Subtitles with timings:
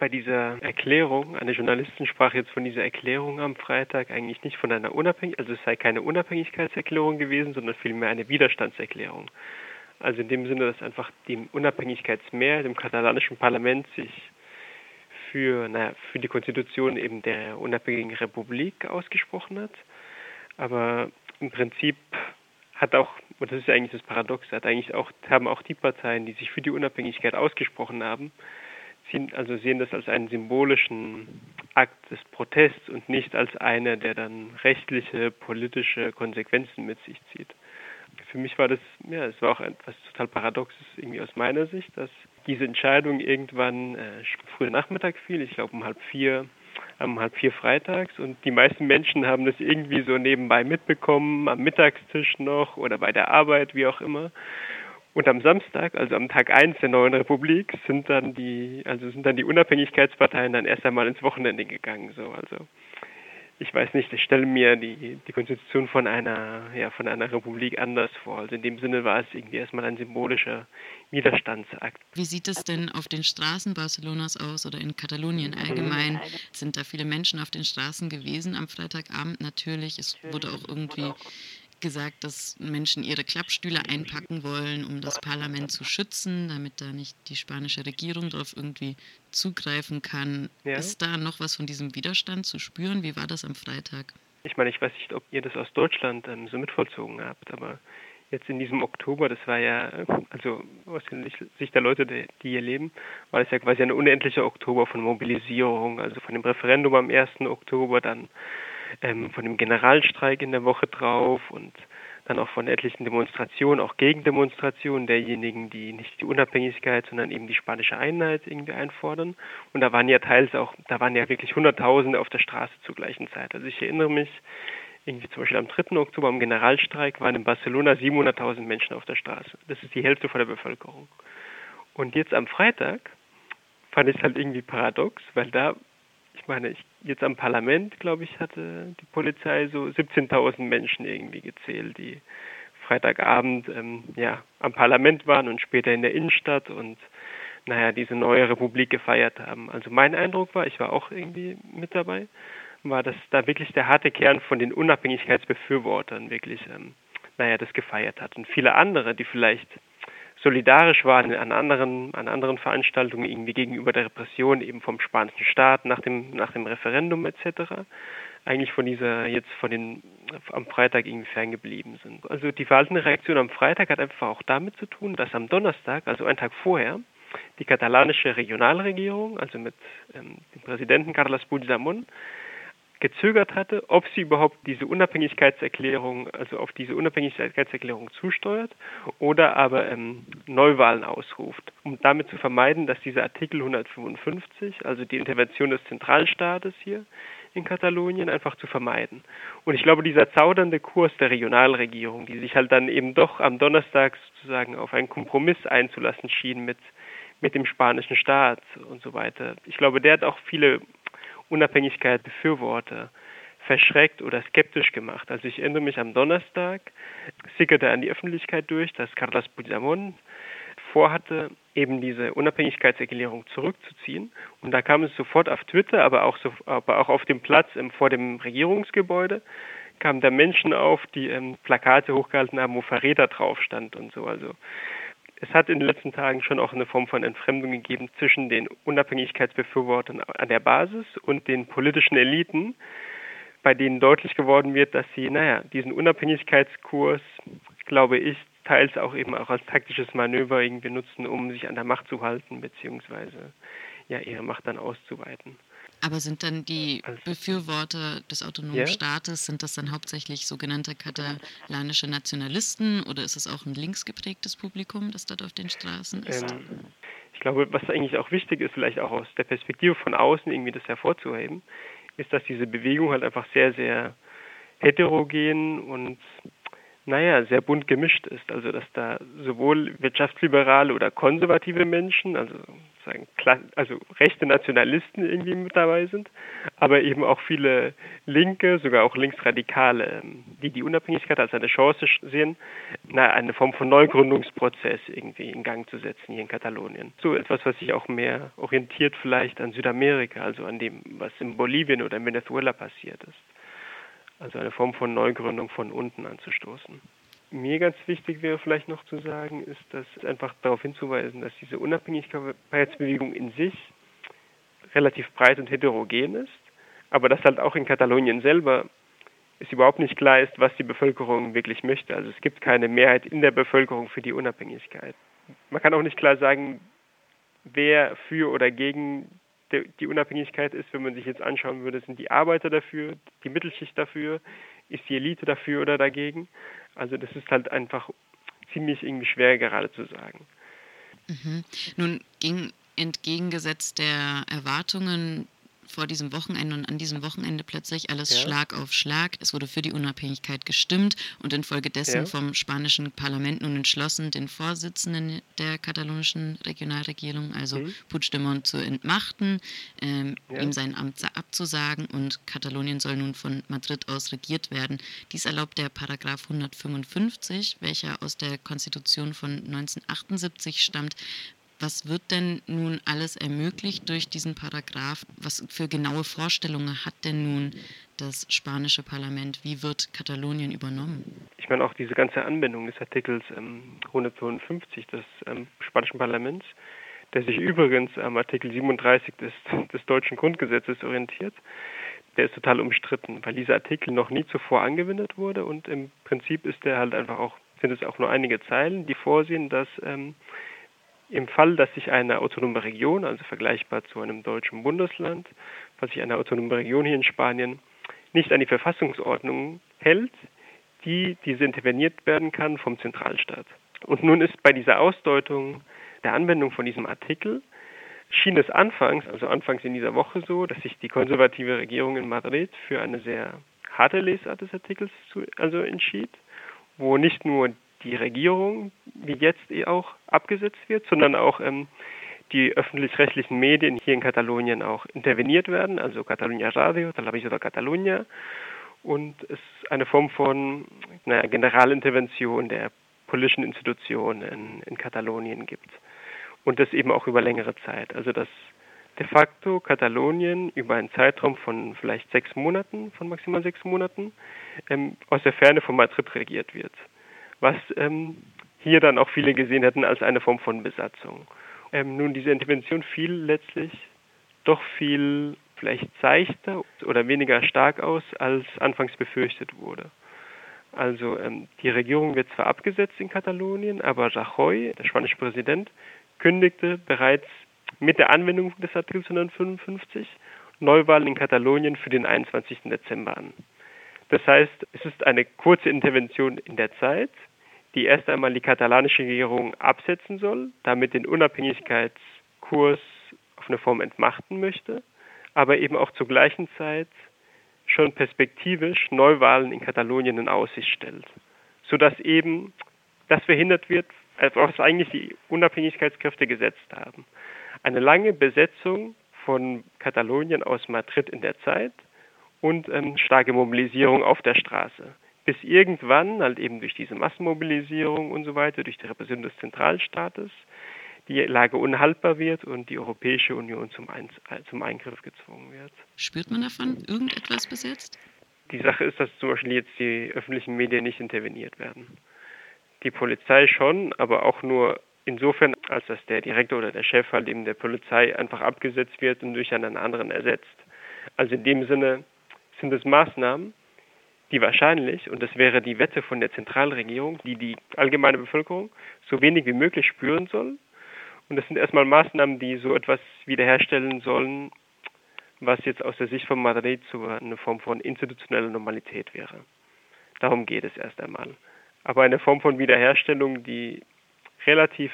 [0.00, 4.72] bei dieser Erklärung, eine Journalistin sprach jetzt von dieser Erklärung am Freitag eigentlich nicht von
[4.72, 9.30] einer Unabhängigkeit, also es sei keine Unabhängigkeitserklärung gewesen, sondern vielmehr eine Widerstandserklärung.
[10.00, 14.10] Also in dem Sinne, dass einfach die Unabhängigkeitsmehrheit im katalanischen Parlament sich
[15.30, 19.74] für, naja, für die Konstitution eben der unabhängigen Republik ausgesprochen hat.
[20.56, 21.10] Aber
[21.40, 21.96] im Prinzip
[22.74, 26.24] hat auch, und das ist eigentlich das Paradox, hat eigentlich auch, haben auch die Parteien,
[26.24, 28.32] die sich für die Unabhängigkeit ausgesprochen haben,
[29.10, 31.40] sehen, also sehen das als einen symbolischen
[31.74, 37.54] Akt des Protests und nicht als einer, der dann rechtliche, politische Konsequenzen mit sich zieht.
[38.30, 41.96] Für mich war das, ja, es war auch etwas total Paradoxes irgendwie aus meiner Sicht,
[41.96, 42.10] dass
[42.46, 44.22] diese Entscheidung irgendwann äh,
[44.56, 46.46] früher Nachmittag fiel, ich glaube um halb vier,
[46.98, 51.60] um halb vier freitags und die meisten Menschen haben das irgendwie so nebenbei mitbekommen, am
[51.60, 54.30] Mittagstisch noch oder bei der Arbeit, wie auch immer.
[55.12, 59.26] Und am Samstag, also am Tag 1 der neuen Republik, sind dann die, also sind
[59.26, 62.66] dann die Unabhängigkeitsparteien dann erst einmal ins Wochenende gegangen, so, also
[63.62, 67.78] ich weiß nicht, ich stelle mir die, die Konstitution von einer, ja, von einer Republik
[67.78, 68.38] anders vor.
[68.38, 70.66] Also in dem Sinne war es irgendwie erstmal ein symbolischer
[71.10, 72.00] Widerstandsakt.
[72.14, 76.20] Wie sieht es denn auf den Straßen Barcelonas aus oder in Katalonien allgemein?
[76.52, 79.42] Sind da viele Menschen auf den Straßen gewesen am Freitagabend?
[79.42, 79.98] Natürlich.
[79.98, 81.12] Es wurde auch irgendwie
[81.80, 87.16] gesagt, dass Menschen ihre Klappstühle einpacken wollen, um das Parlament zu schützen, damit da nicht
[87.28, 88.96] die spanische Regierung darauf irgendwie
[89.30, 90.50] zugreifen kann.
[90.64, 90.76] Ja.
[90.76, 93.02] Ist da noch was von diesem Widerstand zu spüren?
[93.02, 94.12] Wie war das am Freitag?
[94.42, 97.78] Ich meine, ich weiß nicht, ob ihr das aus Deutschland ähm, so mitvollzogen habt, aber
[98.30, 99.90] jetzt in diesem Oktober, das war ja,
[100.30, 101.02] also aus
[101.58, 102.92] Sicht der Leute, die hier leben,
[103.30, 107.40] war das ja quasi ein unendlicher Oktober von Mobilisierung, also von dem Referendum am 1.
[107.40, 108.28] Oktober, dann
[109.02, 111.72] ähm, von dem Generalstreik in der Woche drauf und
[112.24, 117.54] dann auch von etlichen Demonstrationen, auch Gegendemonstrationen derjenigen, die nicht die Unabhängigkeit, sondern eben die
[117.54, 119.36] spanische Einheit irgendwie einfordern.
[119.72, 122.94] Und da waren ja teils auch, da waren ja wirklich Hunderttausende auf der Straße zur
[122.94, 123.54] gleichen Zeit.
[123.54, 124.30] Also ich erinnere mich,
[125.06, 125.96] irgendwie zum Beispiel am 3.
[125.96, 129.58] Oktober am Generalstreik waren in Barcelona 700.000 Menschen auf der Straße.
[129.66, 131.08] Das ist die Hälfte von der Bevölkerung.
[131.94, 133.10] Und jetzt am Freitag
[133.92, 135.74] fand ich es halt irgendwie paradox, weil da
[136.40, 141.40] ich meine, ich, jetzt am Parlament, glaube ich, hatte die Polizei so 17.000 Menschen irgendwie
[141.40, 142.20] gezählt, die
[142.86, 146.96] Freitagabend ähm, ja, am Parlament waren und später in der Innenstadt und
[147.66, 149.70] naja, diese neue Republik gefeiert haben.
[149.70, 152.26] Also mein Eindruck war, ich war auch irgendwie mit dabei,
[152.82, 156.94] war, dass da wirklich der harte Kern von den Unabhängigkeitsbefürwortern wirklich, ähm,
[157.36, 158.36] naja, das gefeiert hat.
[158.36, 159.68] Und viele andere, die vielleicht
[160.42, 165.84] solidarisch waren an anderen, an anderen Veranstaltungen irgendwie gegenüber der Repression eben vom spanischen Staat
[165.84, 167.84] nach dem, nach dem Referendum etc.
[168.44, 170.02] eigentlich von dieser jetzt von den
[170.52, 172.30] am Freitag irgendwie ferngeblieben sind.
[172.30, 176.06] Also die verhaltene Reaktion am Freitag hat einfach auch damit zu tun, dass am Donnerstag,
[176.06, 177.00] also einen Tag vorher,
[177.58, 179.74] die katalanische Regionalregierung, also mit
[180.14, 182.06] ähm, dem Präsidenten Carles Puigdemont,
[183.00, 188.70] gezögert hatte, ob sie überhaupt diese Unabhängigkeitserklärung, also auf diese Unabhängigkeitserklärung zusteuert
[189.18, 195.16] oder aber ähm, Neuwahlen ausruft, um damit zu vermeiden, dass dieser Artikel 155, also die
[195.16, 197.04] Intervention des Zentralstaates hier
[197.54, 199.24] in Katalonien, einfach zu vermeiden.
[199.64, 203.58] Und ich glaube, dieser zaudernde Kurs der Regionalregierung, die sich halt dann eben doch am
[203.58, 206.78] Donnerstag sozusagen auf einen Kompromiss einzulassen schien mit
[207.40, 209.56] mit dem spanischen Staat und so weiter.
[209.64, 210.80] Ich glaube, der hat auch viele
[211.50, 213.10] Unabhängigkeit befürworte,
[213.66, 215.30] verschreckt oder skeptisch gemacht.
[215.30, 216.80] Also ich erinnere mich am Donnerstag,
[217.58, 220.14] sickerte an die Öffentlichkeit durch, dass Carlos Puigdemont
[220.92, 224.32] vorhatte, eben diese Unabhängigkeitserklärung zurückzuziehen.
[224.60, 227.68] Und da kam es sofort auf Twitter, aber auch, so, aber auch auf dem Platz
[227.76, 229.42] im, vor dem Regierungsgebäude,
[230.00, 234.26] kamen da Menschen auf, die ähm, Plakate hochgehalten haben, wo Verräter drauf stand und so.
[234.26, 234.54] Also
[235.40, 238.68] es hat in den letzten Tagen schon auch eine Form von Entfremdung gegeben zwischen den
[238.84, 242.74] Unabhängigkeitsbefürwortern an der Basis und den politischen Eliten,
[243.62, 247.22] bei denen deutlich geworden wird, dass sie, naja, diesen Unabhängigkeitskurs,
[247.86, 251.84] glaube ich, teils auch eben auch als taktisches Manöver irgendwie nutzen, um sich an der
[251.84, 253.52] Macht zu halten, beziehungsweise
[254.08, 255.56] ja, ihre Macht dann auszuweiten.
[256.02, 258.86] Aber sind dann die also Befürworter des autonomen ja?
[258.86, 265.10] Staates, sind das dann hauptsächlich sogenannte katalanische Nationalisten oder ist es auch ein linksgeprägtes Publikum,
[265.10, 266.42] das dort auf den Straßen ist?
[266.50, 266.80] Ähm,
[267.34, 270.72] ich glaube, was eigentlich auch wichtig ist, vielleicht auch aus der Perspektive von außen irgendwie
[270.72, 271.62] das hervorzuheben,
[272.16, 274.14] ist, dass diese Bewegung halt einfach sehr, sehr
[274.78, 276.18] heterogen und
[277.06, 278.50] naja, sehr bunt gemischt ist.
[278.50, 282.54] Also dass da sowohl wirtschaftsliberale oder konservative Menschen, also
[283.04, 283.26] sagen,
[283.76, 286.30] also rechte Nationalisten irgendwie mit dabei sind,
[286.76, 287.94] aber eben auch viele
[288.26, 292.56] Linke, sogar auch Linksradikale, ähm, die die Unabhängigkeit als eine Chance sehen,
[293.08, 297.12] na, eine Form von Neugründungsprozess irgendwie in Gang zu setzen hier in Katalonien.
[297.22, 301.56] So etwas, was sich auch mehr orientiert vielleicht an Südamerika, also an dem, was in
[301.56, 303.49] Bolivien oder in Venezuela passiert ist.
[304.40, 307.00] Also eine Form von Neugründung von unten anzustoßen.
[307.52, 311.78] Mir ganz wichtig wäre vielleicht noch zu sagen, ist, dass einfach darauf hinzuweisen, dass diese
[311.78, 313.74] Unabhängigkeitsbewegung in sich
[314.94, 316.48] relativ breit und heterogen ist,
[317.10, 318.86] aber dass halt auch in Katalonien selber
[319.58, 322.16] es überhaupt nicht klar ist, was die Bevölkerung wirklich möchte.
[322.16, 325.14] Also es gibt keine Mehrheit in der Bevölkerung für die Unabhängigkeit.
[325.68, 326.80] Man kann auch nicht klar sagen,
[327.64, 329.28] wer für oder gegen
[329.72, 333.96] die Unabhängigkeit ist, wenn man sich jetzt anschauen würde, sind die Arbeiter dafür, die Mittelschicht
[333.96, 334.40] dafür,
[334.88, 336.48] ist die Elite dafür oder dagegen.
[336.94, 338.10] Also das ist halt einfach
[338.72, 340.46] ziemlich irgendwie schwer gerade zu sagen.
[341.28, 341.64] Mhm.
[341.96, 345.48] Nun ging entgegengesetzt der Erwartungen
[345.90, 348.36] vor diesem Wochenende und an diesem Wochenende plötzlich alles ja.
[348.36, 349.36] Schlag auf Schlag.
[349.40, 352.26] Es wurde für die Unabhängigkeit gestimmt und infolgedessen ja.
[352.26, 357.94] vom spanischen Parlament nun entschlossen, den Vorsitzenden der katalonischen Regionalregierung, also mhm.
[358.08, 359.60] Puigdemont, zu entmachten,
[360.00, 360.60] ähm, ja.
[360.62, 364.98] ihm sein Amt abzusagen und Katalonien soll nun von Madrid aus regiert werden.
[365.32, 371.14] Dies erlaubt der Paragraph 155, welcher aus der Konstitution von 1978 stammt,
[371.80, 375.24] was wird denn nun alles ermöglicht durch diesen Paragraph?
[375.36, 377.70] Was für genaue Vorstellungen hat denn nun
[378.18, 379.60] das spanische Parlament?
[379.62, 381.48] Wie wird Katalonien übernommen?
[381.56, 386.66] Ich meine auch diese ganze Anwendung des Artikels ähm, 152 des ähm, spanischen Parlaments,
[387.32, 389.52] der sich übrigens am Artikel 37 des,
[389.92, 391.54] des deutschen Grundgesetzes orientiert,
[392.36, 396.64] der ist total umstritten, weil dieser Artikel noch nie zuvor angewendet wurde und im Prinzip
[396.66, 400.34] ist der halt einfach auch, sind es auch nur einige Zeilen, die vorsehen, dass ähm,
[401.30, 405.48] im Fall, dass sich eine autonome Region, also vergleichbar zu einem deutschen Bundesland,
[405.98, 407.78] falls sich eine autonome Region hier in Spanien
[408.32, 410.32] nicht an die Verfassungsordnung hält,
[411.04, 413.66] die diese interveniert werden kann vom Zentralstaat.
[414.06, 415.82] Und nun ist bei dieser Ausdeutung
[416.24, 417.62] der Anwendung von diesem Artikel
[418.30, 422.28] schien es anfangs, also anfangs in dieser Woche so, dass sich die konservative Regierung in
[422.28, 423.60] Madrid für eine sehr
[423.92, 426.30] harte Lesart des Artikels zu, also entschied,
[426.96, 427.70] wo nicht nur
[428.02, 431.88] die Regierung, wie jetzt eh auch, abgesetzt wird, sondern auch ähm,
[432.52, 438.26] die öffentlich-rechtlichen Medien hier in Katalonien auch interveniert werden, also Catalunya Radio, Televisió de Catalunya.
[439.02, 439.58] Und es
[439.88, 440.84] eine Form von
[441.24, 442.90] naja, Generalintervention der
[443.28, 445.88] politischen Institutionen in, in Katalonien gibt.
[446.64, 448.14] Und das eben auch über längere Zeit.
[448.14, 448.48] Also dass
[449.18, 454.32] de facto Katalonien über einen Zeitraum von vielleicht sechs Monaten, von maximal sechs Monaten,
[454.90, 456.92] ähm, aus der Ferne von Madrid regiert wird
[457.60, 458.38] was ähm,
[458.78, 461.46] hier dann auch viele gesehen hätten als eine Form von Besatzung.
[461.92, 463.92] Ähm, nun, diese Intervention fiel letztlich
[464.64, 470.10] doch viel vielleicht seichter oder weniger stark aus, als anfangs befürchtet wurde.
[470.92, 475.90] Also ähm, die Regierung wird zwar abgesetzt in Katalonien, aber Rajoy, der spanische Präsident,
[476.38, 477.46] kündigte bereits
[477.98, 480.26] mit der Anwendung des Artikels 155
[480.80, 482.78] Neuwahlen in Katalonien für den 21.
[482.84, 483.52] Dezember an.
[484.30, 487.30] Das heißt, es ist eine kurze Intervention in der Zeit,
[487.94, 493.00] die erst einmal die katalanische Regierung absetzen soll, damit den Unabhängigkeitskurs
[493.56, 495.02] auf eine Form entmachten möchte,
[495.54, 497.08] aber eben auch zur gleichen Zeit
[497.86, 501.26] schon perspektivisch Neuwahlen in Katalonien in Aussicht stellt,
[501.82, 502.72] sodass eben
[503.28, 504.06] das verhindert wird,
[504.54, 507.26] was eigentlich die Unabhängigkeitskräfte gesetzt haben.
[507.82, 509.14] Eine lange Besetzung
[509.44, 511.92] von Katalonien aus Madrid in der Zeit
[512.60, 518.44] und ähm, starke Mobilisierung auf der Straße bis irgendwann, halt eben durch diese Massenmobilisierung und
[518.44, 520.50] so weiter, durch die Repression des Zentralstaates,
[521.28, 524.28] die Lage unhaltbar wird und die Europäische Union zum, Ein
[524.68, 525.92] zum Eingriff gezwungen wird.
[526.16, 528.18] Spürt man davon irgendetwas bis jetzt?
[528.72, 532.06] Die Sache ist, dass zum Beispiel jetzt die öffentlichen Medien nicht interveniert werden.
[533.02, 537.48] Die Polizei schon, aber auch nur insofern, als dass der Direktor oder der Chef halt
[537.48, 540.66] eben der Polizei einfach abgesetzt wird und durch einen anderen ersetzt.
[541.36, 542.24] Also in dem Sinne
[542.80, 543.72] sind es Maßnahmen,
[544.50, 548.90] die wahrscheinlich, und das wäre die Wette von der Zentralregierung, die die allgemeine Bevölkerung
[549.28, 550.76] so wenig wie möglich spüren soll.
[551.48, 554.70] Und das sind erstmal Maßnahmen, die so etwas wiederherstellen sollen,
[555.60, 559.64] was jetzt aus der Sicht von Madrid so eine Form von institutioneller Normalität wäre.
[560.40, 561.54] Darum geht es erst einmal.
[562.02, 564.02] Aber eine Form von Wiederherstellung, die
[564.66, 565.12] relativ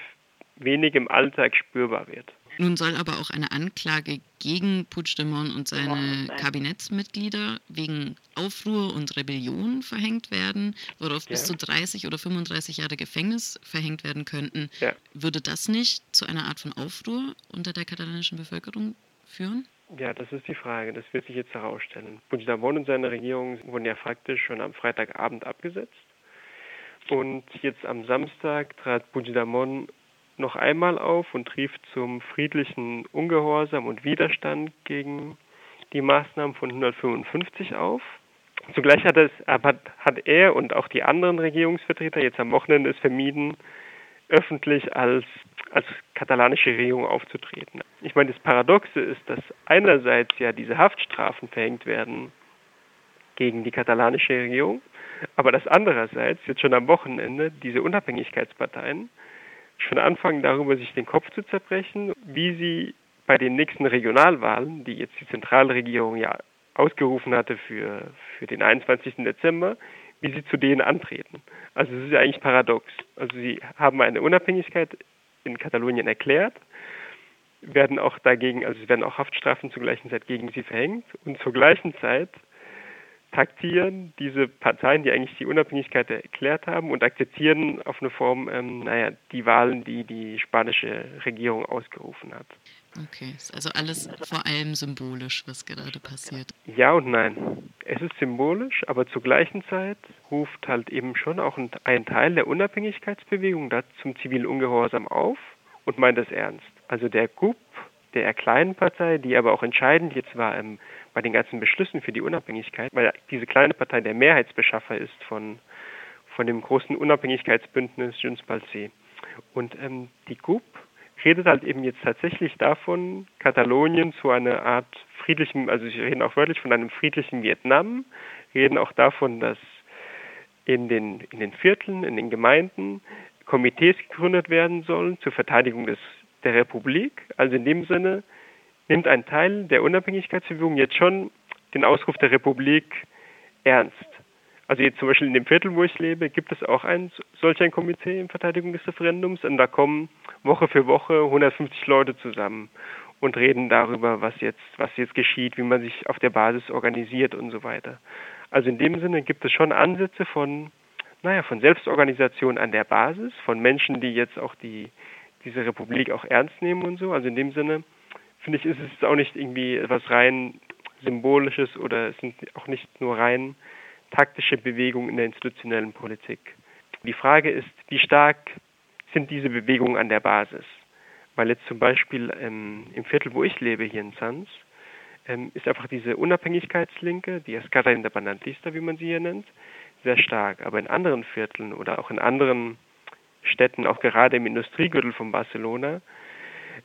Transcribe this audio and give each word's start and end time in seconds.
wenig 0.57 0.95
im 0.95 1.09
Alltag 1.09 1.57
spürbar 1.57 2.07
wird. 2.09 2.33
Nun 2.59 2.77
soll 2.77 2.97
aber 2.97 3.19
auch 3.19 3.31
eine 3.31 3.53
Anklage 3.53 4.21
gegen 4.39 4.87
Puigdemont 4.87 5.55
und 5.55 5.69
seine 5.69 6.29
Kabinettsmitglieder 6.39 7.59
wegen 7.69 8.17
Aufruhr 8.35 8.95
und 8.95 9.17
Rebellion 9.17 9.83
verhängt 9.83 10.31
werden, 10.31 10.75
worauf 10.99 11.25
ja. 11.25 11.31
bis 11.31 11.45
zu 11.45 11.55
30 11.55 12.07
oder 12.07 12.19
35 12.19 12.79
Jahre 12.79 12.97
Gefängnis 12.97 13.59
verhängt 13.63 14.05
werden 14.05 14.25
könnten. 14.25 14.71
Ja. 14.81 14.95
Würde 15.15 15.41
das 15.41 15.69
nicht 15.69 16.03
zu 16.15 16.27
einer 16.27 16.47
Art 16.47 16.61
von 16.61 16.73
Aufruhr 16.73 17.35
unter 17.53 17.73
der 17.73 17.85
katalanischen 17.85 18.39
Bevölkerung 18.39 18.95
führen? 19.27 19.67
Ja, 19.99 20.13
das 20.13 20.31
ist 20.33 20.49
die 20.49 20.55
Frage. 20.55 20.93
Das 20.93 21.05
wird 21.13 21.27
sich 21.27 21.37
jetzt 21.37 21.55
herausstellen. 21.55 22.21
Puigdemont 22.29 22.79
und 22.79 22.87
seine 22.87 23.11
Regierung 23.11 23.61
wurden 23.67 23.85
ja 23.85 23.95
faktisch 23.95 24.45
schon 24.45 24.61
am 24.61 24.75
Freitagabend 24.75 25.47
abgesetzt. 25.47 25.93
Und 27.09 27.45
jetzt 27.63 27.85
am 27.85 28.05
Samstag 28.07 28.77
trat 28.79 29.11
Puigdemont 29.13 29.91
noch 30.39 30.57
einmal 30.57 30.99
auf 30.99 31.27
und 31.35 31.57
rief 31.57 31.73
zum 31.93 32.21
friedlichen 32.21 33.07
Ungehorsam 33.07 33.87
und 33.87 34.05
Widerstand 34.05 34.73
gegen 34.85 35.37
die 35.93 36.03
Maßnahmen 36.03 36.55
von 36.55 36.71
155 36.71 37.75
auf. 37.75 38.03
Zugleich 38.75 39.05
hat, 39.05 39.17
es, 39.17 39.31
hat 39.47 40.19
er 40.25 40.57
und 40.57 40.75
auch 40.75 40.89
die 40.89 41.03
anderen 41.03 41.39
Regierungsvertreter 41.39 42.21
jetzt 42.21 42.41
am 42.41 42.51
Wochenende 42.51 42.91
es 42.91 42.99
vermieden, 42.99 43.57
öffentlich 44.29 44.95
als, 44.97 45.25
als 45.71 45.87
katalanische 46.15 46.71
Regierung 46.71 47.07
aufzutreten. 47.07 47.83
Ich 48.03 48.15
meine, 48.15 48.33
das 48.33 48.41
Paradoxe 48.41 49.01
ist, 49.01 49.21
dass 49.27 49.39
einerseits 49.67 50.37
ja 50.39 50.53
diese 50.53 50.77
Haftstrafen 50.77 51.49
verhängt 51.49 51.87
werden 51.87 52.33
gegen 53.37 53.63
die 53.63 53.71
katalanische 53.71 54.33
Regierung, 54.33 54.83
aber 55.37 55.53
dass 55.53 55.67
andererseits 55.67 56.41
jetzt 56.47 56.61
schon 56.61 56.75
am 56.75 56.89
Wochenende 56.89 57.51
diese 57.51 57.83
Unabhängigkeitsparteien 57.83 59.11
schon 59.79 59.99
anfangen, 59.99 60.43
darüber 60.43 60.77
sich 60.77 60.93
den 60.95 61.07
Kopf 61.07 61.29
zu 61.31 61.43
zerbrechen, 61.43 62.13
wie 62.25 62.55
sie 62.55 62.95
bei 63.27 63.39
den 63.39 63.57
nächsten 63.57 63.87
Regionalwahlen, 63.87 64.85
die 64.85 64.95
jetzt 64.95 65.15
die 65.21 65.27
Zentralregierung 65.29 66.17
ja 66.17 66.39
ausgerufen 66.75 67.35
hatte 67.35 67.57
für, 67.57 68.11
für 68.39 68.47
den 68.47 68.63
21. 68.63 69.17
Dezember, 69.17 69.77
wie 70.21 70.33
sie 70.33 70.45
zu 70.45 70.57
denen 70.57 70.81
antreten. 70.81 71.43
Also 71.75 71.93
es 71.95 72.07
ist 72.07 72.13
ja 72.13 72.21
eigentlich 72.21 72.41
paradox. 72.41 72.87
Also 73.17 73.37
sie 73.37 73.61
haben 73.77 74.01
eine 74.01 74.23
Unabhängigkeit 74.23 74.97
in 75.45 75.59
Katalonien 75.59 76.07
erklärt, 76.07 76.55
werden 77.63 77.99
auch 77.99 78.19
dagegen, 78.19 78.65
also 78.65 78.81
es 78.83 78.89
werden 78.89 79.05
auch 79.05 79.19
Haftstrafen 79.19 79.71
zur 79.71 79.83
gleichen 79.83 80.11
Zeit 80.11 80.27
gegen 80.27 80.51
sie 80.51 80.63
verhängt 80.63 81.05
und 81.25 81.39
zur 81.41 81.53
gleichen 81.53 81.95
Zeit 81.99 82.31
taktieren 83.33 84.15
diese 84.19 84.49
Parteien, 84.49 85.03
die 85.03 85.11
eigentlich 85.11 85.37
die 85.39 85.47
Unabhängigkeit 85.47 86.11
erklärt 86.11 86.67
haben 86.67 86.91
und 86.91 87.03
akzeptieren 87.03 87.83
auf 87.83 88.01
eine 88.01 88.11
Form, 88.11 88.49
ähm, 88.49 88.81
naja, 88.81 89.13
die 89.33 89.45
Wahlen, 89.45 89.85
die 89.85 90.05
die 90.05 90.39
spanische 90.39 91.05
Regierung 91.25 91.65
ausgerufen 91.67 92.35
hat. 92.35 92.47
Okay, 93.05 93.35
ist 93.37 93.55
also 93.55 93.69
alles 93.75 94.09
vor 94.27 94.47
allem 94.47 94.75
symbolisch, 94.75 95.45
was 95.47 95.67
gerade 95.67 96.01
passiert. 96.01 96.49
Ja 96.65 96.93
und 96.93 97.11
nein. 97.11 97.71
Es 97.85 98.01
ist 98.01 98.17
symbolisch, 98.19 98.85
aber 98.87 99.07
zur 99.07 99.23
gleichen 99.23 99.63
Zeit 99.65 99.99
ruft 100.31 100.67
halt 100.67 100.89
eben 100.89 101.15
schon 101.15 101.39
auch 101.39 101.59
ein 101.85 102.07
Teil 102.07 102.35
der 102.35 102.47
Unabhängigkeitsbewegung 102.47 103.71
da 103.71 103.83
zum 104.01 104.17
zivilen 104.17 104.47
Ungehorsam 104.47 105.07
auf 105.07 105.39
und 105.85 105.99
meint 105.99 106.19
es 106.19 106.31
ernst. 106.31 106.67
Also 106.89 107.09
der 107.09 107.29
GUP, 107.29 107.57
der 108.15 108.33
kleinen 108.33 108.75
Partei, 108.75 109.19
die 109.19 109.37
aber 109.37 109.53
auch 109.53 109.63
entscheidend 109.63 110.15
jetzt 110.15 110.35
war 110.37 110.57
im 110.59 110.79
bei 111.17 111.23
den 111.23 111.33
ganzen 111.33 111.61
Beschlüssen 111.61 112.03
für 112.03 112.13
die 112.13 112.21
Unabhängigkeit, 112.21 112.91
weil 112.93 113.11
diese 113.31 113.47
kleine 113.47 113.73
Partei 113.73 114.03
der 114.03 114.13
Mehrheitsbeschaffer 114.13 114.99
ist 114.99 115.25
von, 115.27 115.59
von 116.35 116.47
dem 116.47 116.61
großen 116.61 116.95
Unabhängigkeitsbündnis 116.95 118.21
Junts 118.21 118.43
Palce. 118.43 118.91
Und 119.55 119.75
ähm, 119.83 120.09
die 120.29 120.37
GUP 120.37 120.63
redet 121.25 121.47
halt 121.47 121.65
eben 121.65 121.85
jetzt 121.85 122.03
tatsächlich 122.03 122.55
davon, 122.59 123.27
Katalonien 123.39 124.13
zu 124.21 124.29
einer 124.29 124.63
Art 124.63 124.95
friedlichem, 125.25 125.71
also 125.71 125.89
sie 125.89 126.03
reden 126.03 126.21
auch 126.21 126.37
wörtlich 126.37 126.61
von 126.61 126.75
einem 126.75 126.91
friedlichen 126.91 127.43
Vietnam, 127.43 128.05
reden 128.55 128.77
auch 128.77 128.93
davon, 128.93 129.41
dass 129.41 129.57
in 130.67 130.91
den, 130.91 131.23
in 131.31 131.41
den 131.41 131.53
Vierteln, 131.53 132.05
in 132.05 132.17
den 132.17 132.29
Gemeinden 132.29 133.01
Komitees 133.47 133.97
gegründet 134.11 134.51
werden 134.51 134.83
sollen 134.83 135.19
zur 135.23 135.33
Verteidigung 135.33 135.87
des, 135.87 135.99
der 136.45 136.53
Republik. 136.53 137.23
Also 137.39 137.57
in 137.57 137.65
dem 137.65 137.87
Sinne, 137.87 138.23
nimmt 138.89 139.07
ein 139.07 139.25
Teil 139.27 139.65
der 139.65 139.83
Unabhängigkeitsbewegung 139.83 140.77
jetzt 140.77 140.95
schon 140.95 141.31
den 141.75 141.85
Ausruf 141.85 142.17
der 142.19 142.31
Republik 142.31 142.85
ernst. 143.65 143.95
Also 144.69 144.83
jetzt 144.83 144.99
zum 144.99 145.09
Beispiel 145.09 145.29
in 145.29 145.35
dem 145.35 145.47
Viertel, 145.47 145.75
wo 145.75 145.85
ich 145.85 145.97
lebe, 145.99 146.29
gibt 146.29 146.51
es 146.51 146.63
auch 146.65 146.85
ein 146.85 147.13
solch 147.41 147.61
ein 147.61 147.71
Komitee 147.71 148.19
in 148.19 148.29
Verteidigung 148.29 148.73
des 148.73 148.87
Referendums 148.87 149.45
und 149.45 149.59
da 149.59 149.67
kommen 149.67 150.09
Woche 150.43 150.67
für 150.67 150.87
Woche 150.87 151.23
150 151.23 151.87
Leute 151.87 152.17
zusammen 152.19 152.69
und 153.21 153.37
reden 153.37 153.69
darüber, 153.69 154.21
was 154.21 154.35
jetzt, 154.41 154.61
was 154.77 154.91
jetzt 154.97 155.15
geschieht, 155.15 155.57
wie 155.57 155.63
man 155.63 155.83
sich 155.83 156.09
auf 156.09 156.19
der 156.19 156.31
Basis 156.31 156.69
organisiert 156.71 157.35
und 157.35 157.51
so 157.51 157.63
weiter. 157.63 157.99
Also 158.51 158.69
in 158.69 158.79
dem 158.79 159.01
Sinne 159.01 159.23
gibt 159.23 159.45
es 159.45 159.53
schon 159.53 159.73
Ansätze 159.73 160.25
von, 160.27 160.71
naja, 161.23 161.43
von 161.43 161.61
Selbstorganisation 161.61 162.59
an 162.59 162.73
der 162.73 162.85
Basis, 162.85 163.33
von 163.45 163.61
Menschen, 163.61 164.01
die 164.01 164.15
jetzt 164.15 164.39
auch 164.39 164.55
die, 164.57 164.91
diese 165.45 165.65
Republik 165.65 166.11
auch 166.11 166.25
ernst 166.25 166.61
nehmen 166.61 166.83
und 166.83 166.99
so. 166.99 167.13
Also 167.13 167.29
in 167.29 167.37
dem 167.37 167.53
Sinne 167.53 167.85
finde 168.47 168.61
ich, 168.61 168.65
ist 168.65 168.79
es 168.79 169.05
auch 169.05 169.17
nicht 169.17 169.35
irgendwie 169.35 169.77
etwas 169.77 170.09
rein 170.09 170.61
Symbolisches 171.03 171.77
oder 171.79 172.11
es 172.11 172.17
sind 172.19 172.37
auch 172.55 172.69
nicht 172.69 173.01
nur 173.01 173.19
rein 173.19 173.57
taktische 174.13 174.57
Bewegungen 174.57 175.09
in 175.09 175.17
der 175.17 175.27
institutionellen 175.27 175.93
Politik. 175.93 176.55
Die 177.03 177.13
Frage 177.13 177.51
ist, 177.51 177.67
wie 177.89 177.99
stark 177.99 178.53
sind 179.13 179.33
diese 179.33 179.51
Bewegungen 179.51 179.97
an 179.97 180.09
der 180.09 180.21
Basis? 180.21 180.65
Weil 181.35 181.49
jetzt 181.49 181.67
zum 181.67 181.81
Beispiel 181.81 182.33
ähm, 182.41 182.87
im 182.95 183.05
Viertel, 183.05 183.35
wo 183.35 183.43
ich 183.43 183.59
lebe, 183.59 183.83
hier 183.83 184.01
in 184.01 184.13
Sanz, 184.13 184.49
ähm, 185.27 185.51
ist 185.55 185.67
einfach 185.67 185.89
diese 185.89 186.17
Unabhängigkeitslinke, 186.17 187.41
die 187.41 187.57
Escada 187.57 187.91
Independentista, 187.91 188.73
wie 188.75 188.81
man 188.81 188.97
sie 188.97 189.07
hier 189.07 189.19
nennt, 189.19 189.47
sehr 190.05 190.19
stark. 190.19 190.65
Aber 190.65 190.79
in 190.79 190.87
anderen 190.87 191.25
Vierteln 191.25 191.73
oder 191.73 191.99
auch 191.99 192.13
in 192.13 192.21
anderen 192.21 192.79
Städten, 193.43 193.89
auch 193.89 193.99
gerade 193.99 194.37
im 194.37 194.47
Industriegürtel 194.47 195.13
von 195.13 195.33
Barcelona, 195.33 196.01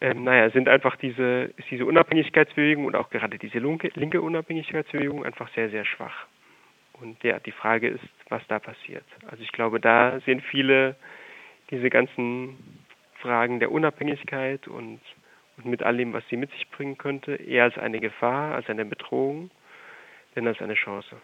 ähm, 0.01 0.23
naja, 0.23 0.49
sind 0.49 0.67
einfach 0.67 0.95
diese, 0.95 1.51
ist 1.57 1.69
diese 1.69 1.85
Unabhängigkeitsbewegung 1.85 2.85
und 2.85 2.95
auch 2.95 3.11
gerade 3.11 3.37
diese 3.37 3.59
linke, 3.59 4.21
Unabhängigkeitsbewegung 4.21 5.23
einfach 5.23 5.47
sehr, 5.53 5.69
sehr 5.69 5.85
schwach. 5.85 6.25
Und 6.93 7.23
ja, 7.23 7.39
die 7.39 7.51
Frage 7.51 7.87
ist, 7.87 8.03
was 8.29 8.41
da 8.47 8.59
passiert. 8.59 9.05
Also 9.29 9.43
ich 9.43 9.51
glaube, 9.51 9.79
da 9.79 10.19
sehen 10.21 10.41
viele 10.41 10.95
diese 11.69 11.89
ganzen 11.89 12.57
Fragen 13.21 13.59
der 13.59 13.71
Unabhängigkeit 13.71 14.67
und, 14.67 14.99
und 15.57 15.65
mit 15.65 15.83
all 15.83 15.97
dem, 15.97 16.13
was 16.13 16.27
sie 16.29 16.37
mit 16.37 16.51
sich 16.51 16.67
bringen 16.69 16.97
könnte, 16.97 17.35
eher 17.35 17.65
als 17.65 17.77
eine 17.77 17.99
Gefahr, 17.99 18.55
als 18.55 18.69
eine 18.69 18.85
Bedrohung, 18.85 19.51
denn 20.35 20.47
als 20.47 20.61
eine 20.61 20.73
Chance. 20.73 21.15